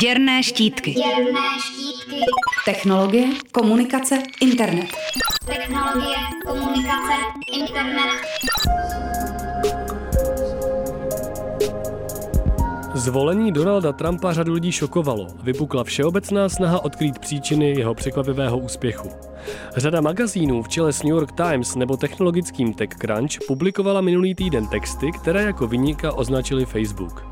Děrné 0.00 0.42
štítky. 0.42 0.90
Děrné 0.90 1.40
štítky. 1.60 2.20
Technologie, 2.64 3.28
komunikace, 3.52 4.18
internet. 4.40 4.86
Technologie, 5.46 6.16
komunikace, 6.46 7.12
internet. 7.52 8.20
Zvolení 12.94 13.52
Donalda 13.52 13.92
Trumpa 13.92 14.32
řadu 14.32 14.52
lidí 14.52 14.72
šokovalo. 14.72 15.26
Vypukla 15.42 15.84
všeobecná 15.84 16.48
snaha 16.48 16.84
odkrýt 16.84 17.18
příčiny 17.18 17.70
jeho 17.70 17.94
překvapivého 17.94 18.58
úspěchu. 18.58 19.10
Řada 19.76 20.00
magazínů 20.00 20.62
v 20.62 20.68
čele 20.68 20.92
s 20.92 21.02
New 21.02 21.12
York 21.12 21.32
Times 21.32 21.74
nebo 21.74 21.96
technologickým 21.96 22.74
TechCrunch 22.74 23.32
publikovala 23.48 24.00
minulý 24.00 24.34
týden 24.34 24.66
texty, 24.66 25.10
které 25.12 25.42
jako 25.42 25.66
vyníka 25.66 26.12
označili 26.12 26.64
Facebook. 26.64 27.26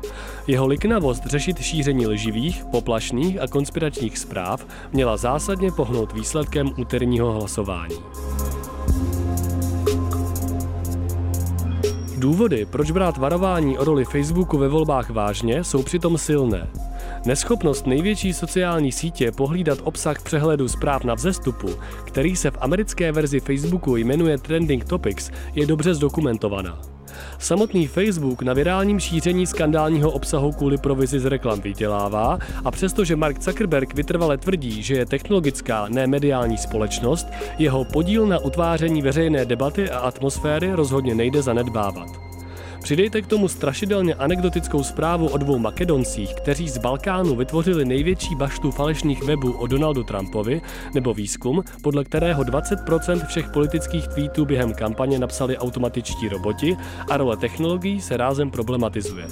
Jeho 0.47 0.67
liknavost 0.67 1.25
řešit 1.25 1.61
šíření 1.61 2.07
lživých, 2.07 2.65
poplašných 2.71 3.41
a 3.41 3.47
konspiračních 3.47 4.17
zpráv 4.17 4.67
měla 4.93 5.17
zásadně 5.17 5.71
pohnout 5.71 6.13
výsledkem 6.13 6.71
úterního 6.77 7.31
hlasování. 7.31 7.95
Důvody, 12.17 12.65
proč 12.65 12.91
brát 12.91 13.17
varování 13.17 13.77
o 13.77 13.83
roli 13.83 14.05
Facebooku 14.05 14.57
ve 14.57 14.67
volbách 14.67 15.09
vážně, 15.09 15.63
jsou 15.63 15.83
přitom 15.83 16.17
silné. 16.17 16.67
Neschopnost 17.25 17.87
největší 17.87 18.33
sociální 18.33 18.91
sítě 18.91 19.31
pohlídat 19.31 19.79
obsah 19.83 20.21
přehledu 20.21 20.67
zpráv 20.67 21.03
na 21.03 21.13
vzestupu, 21.13 21.69
který 22.03 22.35
se 22.35 22.51
v 22.51 22.57
americké 22.61 23.11
verzi 23.11 23.39
Facebooku 23.39 23.95
jmenuje 23.95 24.37
Trending 24.37 24.85
Topics, 24.85 25.31
je 25.55 25.65
dobře 25.65 25.93
zdokumentovaná. 25.93 26.92
Samotný 27.39 27.87
Facebook 27.87 28.41
na 28.41 28.53
virálním 28.53 28.99
šíření 28.99 29.47
skandálního 29.47 30.11
obsahu 30.11 30.51
kvůli 30.51 30.77
provizi 30.77 31.19
z 31.19 31.25
reklam 31.25 31.61
vydělává 31.61 32.39
a 32.65 32.71
přestože 32.71 33.15
Mark 33.15 33.41
Zuckerberg 33.41 33.93
vytrvale 33.93 34.37
tvrdí, 34.37 34.83
že 34.83 34.95
je 34.95 35.05
technologická, 35.05 35.87
ne 35.89 36.07
mediální 36.07 36.57
společnost, 36.57 37.27
jeho 37.59 37.85
podíl 37.85 38.27
na 38.27 38.39
utváření 38.39 39.01
veřejné 39.01 39.45
debaty 39.45 39.89
a 39.89 39.99
atmosféry 39.99 40.71
rozhodně 40.71 41.15
nejde 41.15 41.41
zanedbávat. 41.41 42.32
Přidejte 42.83 43.21
k 43.21 43.27
tomu 43.27 43.47
strašidelně 43.47 44.15
anekdotickou 44.15 44.83
zprávu 44.83 45.27
o 45.27 45.37
dvou 45.37 45.57
Makedoncích, 45.57 46.35
kteří 46.35 46.69
z 46.69 46.77
Balkánu 46.77 47.35
vytvořili 47.35 47.85
největší 47.85 48.35
baštu 48.35 48.71
falešných 48.71 49.23
webů 49.23 49.51
o 49.51 49.67
Donaldu 49.67 50.03
Trumpovi, 50.03 50.61
nebo 50.93 51.13
výzkum, 51.13 51.63
podle 51.81 52.03
kterého 52.03 52.43
20% 52.43 53.27
všech 53.27 53.49
politických 53.49 54.07
tweetů 54.07 54.45
během 54.45 54.73
kampaně 54.73 55.19
napsali 55.19 55.57
automatičtí 55.57 56.27
roboti 56.29 56.77
a 57.09 57.17
role 57.17 57.37
technologií 57.37 58.01
se 58.01 58.17
rázem 58.17 58.51
problematizuje. 58.51 59.27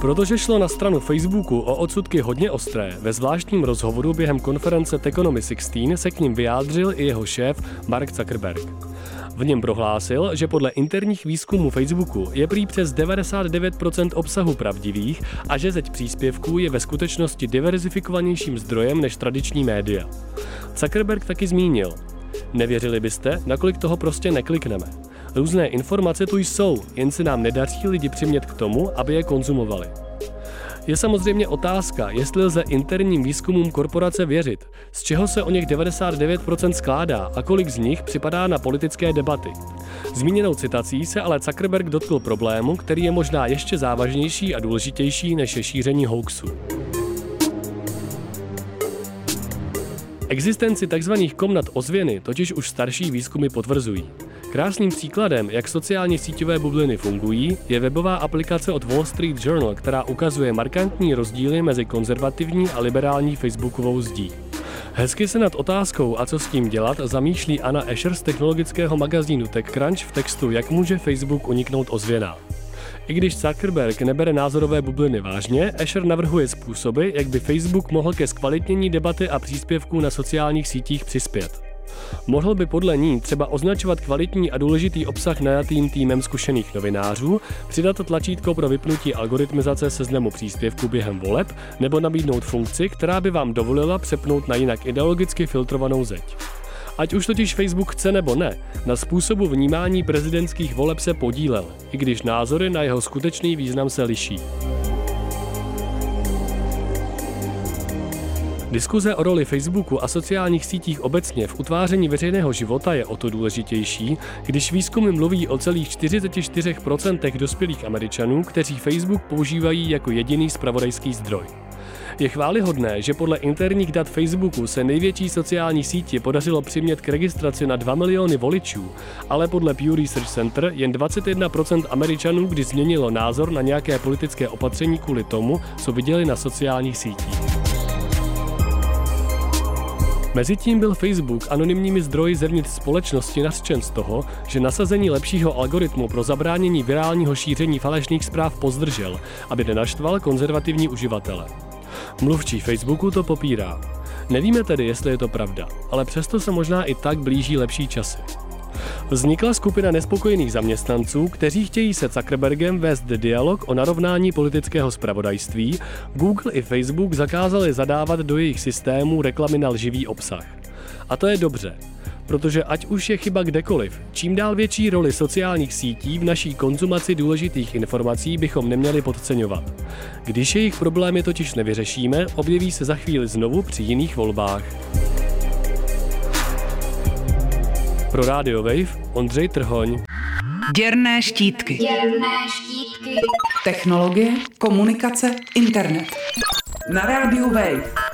Protože 0.00 0.38
šlo 0.38 0.58
na 0.58 0.68
stranu 0.68 1.00
Facebooku 1.00 1.60
o 1.60 1.74
odsudky 1.74 2.20
hodně 2.20 2.50
ostré, 2.50 2.96
ve 3.00 3.12
zvláštním 3.12 3.64
rozhovoru 3.64 4.14
během 4.14 4.40
konference 4.40 4.98
Techonomy 4.98 5.42
16 5.42 5.76
se 5.94 6.10
k 6.10 6.20
ním 6.20 6.34
vyjádřil 6.34 6.92
i 6.96 7.06
jeho 7.06 7.26
šéf 7.26 7.62
Mark 7.88 8.12
Zuckerberg. 8.12 8.68
V 9.36 9.44
něm 9.44 9.60
prohlásil, 9.60 10.36
že 10.36 10.48
podle 10.48 10.70
interních 10.70 11.24
výzkumů 11.24 11.70
Facebooku 11.70 12.30
je 12.32 12.46
prý 12.46 12.66
přes 12.66 12.94
99% 12.94 14.10
obsahu 14.14 14.54
pravdivých 14.54 15.22
a 15.48 15.58
že 15.58 15.72
zeď 15.72 15.90
příspěvků 15.90 16.58
je 16.58 16.70
ve 16.70 16.80
skutečnosti 16.80 17.46
diverzifikovanějším 17.46 18.58
zdrojem 18.58 19.00
než 19.00 19.16
tradiční 19.16 19.64
média. 19.64 20.08
Zuckerberg 20.76 21.24
taky 21.24 21.46
zmínil, 21.46 21.94
Nevěřili 22.52 23.00
byste, 23.00 23.42
nakolik 23.46 23.78
toho 23.78 23.96
prostě 23.96 24.30
neklikneme. 24.30 25.07
Různé 25.34 25.66
informace 25.66 26.26
tu 26.26 26.38
jsou, 26.38 26.82
jen 26.96 27.10
se 27.10 27.24
nám 27.24 27.42
nedaří 27.42 27.88
lidi 27.88 28.08
přimět 28.08 28.46
k 28.46 28.54
tomu, 28.54 28.98
aby 28.98 29.14
je 29.14 29.22
konzumovali. 29.22 29.88
Je 30.86 30.96
samozřejmě 30.96 31.48
otázka, 31.48 32.10
jestli 32.10 32.44
lze 32.44 32.62
interním 32.68 33.22
výzkumům 33.22 33.70
korporace 33.70 34.26
věřit, 34.26 34.64
z 34.92 35.02
čeho 35.02 35.28
se 35.28 35.42
o 35.42 35.50
něch 35.50 35.66
99% 35.66 36.70
skládá 36.70 37.30
a 37.36 37.42
kolik 37.42 37.68
z 37.68 37.78
nich 37.78 38.02
připadá 38.02 38.46
na 38.46 38.58
politické 38.58 39.12
debaty. 39.12 39.48
Zmíněnou 40.14 40.54
citací 40.54 41.06
se 41.06 41.20
ale 41.20 41.38
Zuckerberg 41.38 41.86
dotkl 41.86 42.18
problému, 42.18 42.76
který 42.76 43.04
je 43.04 43.10
možná 43.10 43.46
ještě 43.46 43.78
závažnější 43.78 44.54
a 44.54 44.60
důležitější 44.60 45.34
než 45.34 45.56
je 45.56 45.62
šíření 45.62 46.06
hoaxu. 46.06 46.46
Existenci 50.28 50.86
tzv. 50.86 51.12
komnat 51.36 51.64
ozvěny 51.72 52.20
totiž 52.20 52.52
už 52.52 52.68
starší 52.68 53.10
výzkumy 53.10 53.48
potvrzují. 53.48 54.04
Krásným 54.52 54.90
příkladem, 54.90 55.50
jak 55.50 55.68
sociálně 55.68 56.18
síťové 56.18 56.58
bubliny 56.58 56.96
fungují, 56.96 57.58
je 57.68 57.80
webová 57.80 58.16
aplikace 58.16 58.72
od 58.72 58.84
Wall 58.84 59.04
Street 59.04 59.44
Journal, 59.44 59.74
která 59.74 60.02
ukazuje 60.02 60.52
markantní 60.52 61.14
rozdíly 61.14 61.62
mezi 61.62 61.84
konzervativní 61.84 62.70
a 62.70 62.80
liberální 62.80 63.36
facebookovou 63.36 64.00
zdí. 64.00 64.32
Hezky 64.92 65.28
se 65.28 65.38
nad 65.38 65.54
otázkou 65.54 66.18
a 66.18 66.26
co 66.26 66.38
s 66.38 66.46
tím 66.46 66.68
dělat 66.68 67.00
zamýšlí 67.04 67.60
Anna 67.60 67.90
Escher 67.90 68.14
z 68.14 68.22
technologického 68.22 68.96
magazínu 68.96 69.46
TechCrunch 69.46 69.98
v 69.98 70.12
textu 70.12 70.50
Jak 70.50 70.70
může 70.70 70.98
Facebook 70.98 71.48
uniknout 71.48 71.86
ozvěna. 71.90 72.38
I 73.08 73.14
když 73.14 73.38
Zuckerberg 73.38 74.02
nebere 74.02 74.32
názorové 74.32 74.82
bubliny 74.82 75.20
vážně, 75.20 75.70
Asher 75.70 76.04
navrhuje 76.04 76.48
způsoby, 76.48 77.10
jak 77.14 77.26
by 77.26 77.40
Facebook 77.40 77.90
mohl 77.90 78.12
ke 78.12 78.26
zkvalitnění 78.26 78.90
debaty 78.90 79.28
a 79.28 79.38
příspěvků 79.38 80.00
na 80.00 80.10
sociálních 80.10 80.68
sítích 80.68 81.04
přispět. 81.04 81.67
Mohl 82.26 82.54
by 82.54 82.66
podle 82.66 82.96
ní 82.96 83.20
třeba 83.20 83.46
označovat 83.46 84.00
kvalitní 84.00 84.50
a 84.50 84.58
důležitý 84.58 85.06
obsah 85.06 85.40
najatým 85.40 85.90
týmem 85.90 86.22
zkušených 86.22 86.74
novinářů, 86.74 87.40
přidat 87.68 88.06
tlačítko 88.06 88.54
pro 88.54 88.68
vypnutí 88.68 89.14
algoritmizace 89.14 89.90
seznamu 89.90 90.30
příspěvků 90.30 90.88
během 90.88 91.20
voleb 91.20 91.52
nebo 91.80 92.00
nabídnout 92.00 92.44
funkci, 92.44 92.88
která 92.88 93.20
by 93.20 93.30
vám 93.30 93.54
dovolila 93.54 93.98
přepnout 93.98 94.48
na 94.48 94.54
jinak 94.54 94.86
ideologicky 94.86 95.46
filtrovanou 95.46 96.04
zeď. 96.04 96.36
Ať 96.98 97.14
už 97.14 97.26
totiž 97.26 97.54
Facebook 97.54 97.92
chce 97.92 98.12
nebo 98.12 98.34
ne, 98.34 98.58
na 98.86 98.96
způsobu 98.96 99.46
vnímání 99.46 100.02
prezidentských 100.02 100.74
voleb 100.74 100.98
se 100.98 101.14
podílel, 101.14 101.64
i 101.92 101.96
když 101.96 102.22
názory 102.22 102.70
na 102.70 102.82
jeho 102.82 103.00
skutečný 103.00 103.56
význam 103.56 103.90
se 103.90 104.02
liší. 104.02 104.38
Diskuze 108.70 109.14
o 109.14 109.22
roli 109.22 109.44
Facebooku 109.44 110.04
a 110.04 110.08
sociálních 110.08 110.64
sítích 110.64 111.00
obecně 111.00 111.46
v 111.46 111.60
utváření 111.60 112.08
veřejného 112.08 112.52
života 112.52 112.94
je 112.94 113.06
o 113.06 113.16
to 113.16 113.30
důležitější, 113.30 114.18
když 114.46 114.72
výzkumy 114.72 115.12
mluví 115.12 115.48
o 115.48 115.58
celých 115.58 115.88
44% 115.88 117.36
dospělých 117.36 117.84
Američanů, 117.84 118.42
kteří 118.42 118.78
Facebook 118.78 119.22
používají 119.22 119.90
jako 119.90 120.10
jediný 120.10 120.50
spravodajský 120.50 121.14
zdroj. 121.14 121.44
Je 122.18 122.28
chválihodné, 122.28 123.02
že 123.02 123.14
podle 123.14 123.38
interních 123.38 123.92
dat 123.92 124.08
Facebooku 124.08 124.66
se 124.66 124.84
největší 124.84 125.28
sociální 125.28 125.84
síti 125.84 126.20
podařilo 126.20 126.62
přimět 126.62 127.00
k 127.00 127.08
registraci 127.08 127.66
na 127.66 127.76
2 127.76 127.94
miliony 127.94 128.36
voličů, 128.36 128.90
ale 129.30 129.48
podle 129.48 129.74
Pew 129.74 129.94
Research 129.94 130.28
Center 130.28 130.72
jen 130.74 130.92
21% 130.92 131.84
Američanů 131.90 132.46
kdy 132.46 132.64
změnilo 132.64 133.10
názor 133.10 133.50
na 133.50 133.62
nějaké 133.62 133.98
politické 133.98 134.48
opatření 134.48 134.98
kvůli 134.98 135.24
tomu, 135.24 135.60
co 135.76 135.92
viděli 135.92 136.24
na 136.24 136.36
sociálních 136.36 136.96
sítích. 136.96 137.67
Mezitím 140.34 140.80
byl 140.80 140.94
Facebook 140.94 141.46
anonymními 141.50 142.02
zdroji 142.02 142.36
zevnitř 142.36 142.70
společnosti 142.70 143.42
nařčen 143.42 143.82
z 143.82 143.90
toho, 143.90 144.24
že 144.46 144.60
nasazení 144.60 145.10
lepšího 145.10 145.58
algoritmu 145.58 146.08
pro 146.08 146.22
zabránění 146.22 146.82
virálního 146.82 147.34
šíření 147.34 147.78
falešných 147.78 148.24
zpráv 148.24 148.58
pozdržel, 148.58 149.20
aby 149.50 149.64
nenaštval 149.64 150.20
konzervativní 150.20 150.88
uživatele. 150.88 151.46
Mluvčí 152.22 152.60
Facebooku 152.60 153.10
to 153.10 153.22
popírá. 153.22 153.80
Nevíme 154.30 154.64
tedy, 154.64 154.86
jestli 154.86 155.10
je 155.10 155.18
to 155.18 155.28
pravda, 155.28 155.68
ale 155.90 156.04
přesto 156.04 156.40
se 156.40 156.50
možná 156.50 156.84
i 156.84 156.94
tak 156.94 157.18
blíží 157.18 157.56
lepší 157.56 157.88
časy. 157.88 158.47
Vznikla 159.10 159.54
skupina 159.54 159.90
nespokojených 159.90 160.52
zaměstnanců, 160.52 161.28
kteří 161.28 161.66
chtějí 161.66 161.94
se 161.94 162.08
Zuckerbergem 162.08 162.78
vést 162.78 163.04
dialog 163.04 163.68
o 163.68 163.74
narovnání 163.74 164.32
politického 164.32 164.90
spravodajství. 164.90 165.78
Google 166.14 166.52
i 166.52 166.62
Facebook 166.62 167.14
zakázali 167.14 167.72
zadávat 167.72 168.20
do 168.20 168.38
jejich 168.38 168.60
systémů 168.60 169.22
reklamy 169.22 169.58
na 169.58 169.68
lživý 169.68 170.06
obsah. 170.06 170.44
A 171.08 171.16
to 171.16 171.26
je 171.26 171.36
dobře, 171.36 171.74
protože 172.26 172.64
ať 172.64 172.86
už 172.86 173.10
je 173.10 173.16
chyba 173.16 173.42
kdekoliv, 173.42 174.00
čím 174.12 174.36
dál 174.36 174.54
větší 174.54 174.90
roli 174.90 175.12
sociálních 175.12 175.74
sítí 175.74 176.18
v 176.18 176.24
naší 176.24 176.54
konzumaci 176.54 177.14
důležitých 177.14 177.74
informací 177.74 178.38
bychom 178.38 178.68
neměli 178.68 179.02
podceňovat. 179.02 179.72
Když 180.24 180.54
jejich 180.54 180.78
problémy 180.78 181.22
totiž 181.22 181.54
nevyřešíme, 181.54 182.26
objeví 182.34 182.70
se 182.70 182.84
za 182.84 182.94
chvíli 182.94 183.26
znovu 183.26 183.62
při 183.62 183.82
jiných 183.82 184.16
volbách. 184.16 184.62
Pro 188.10 188.26
Radio 188.26 188.62
Wave 188.62 188.88
Ondřej 189.12 189.48
Trhoň. 189.48 190.04
Děrné 190.76 191.22
štítky. 191.22 191.74
Děrné 191.74 192.36
štítky. 192.48 193.14
Technologie, 193.64 194.32
komunikace, 194.58 195.36
internet. 195.54 196.16
Na 196.92 197.00
rádiu 197.00 197.50
Wave. 197.50 198.07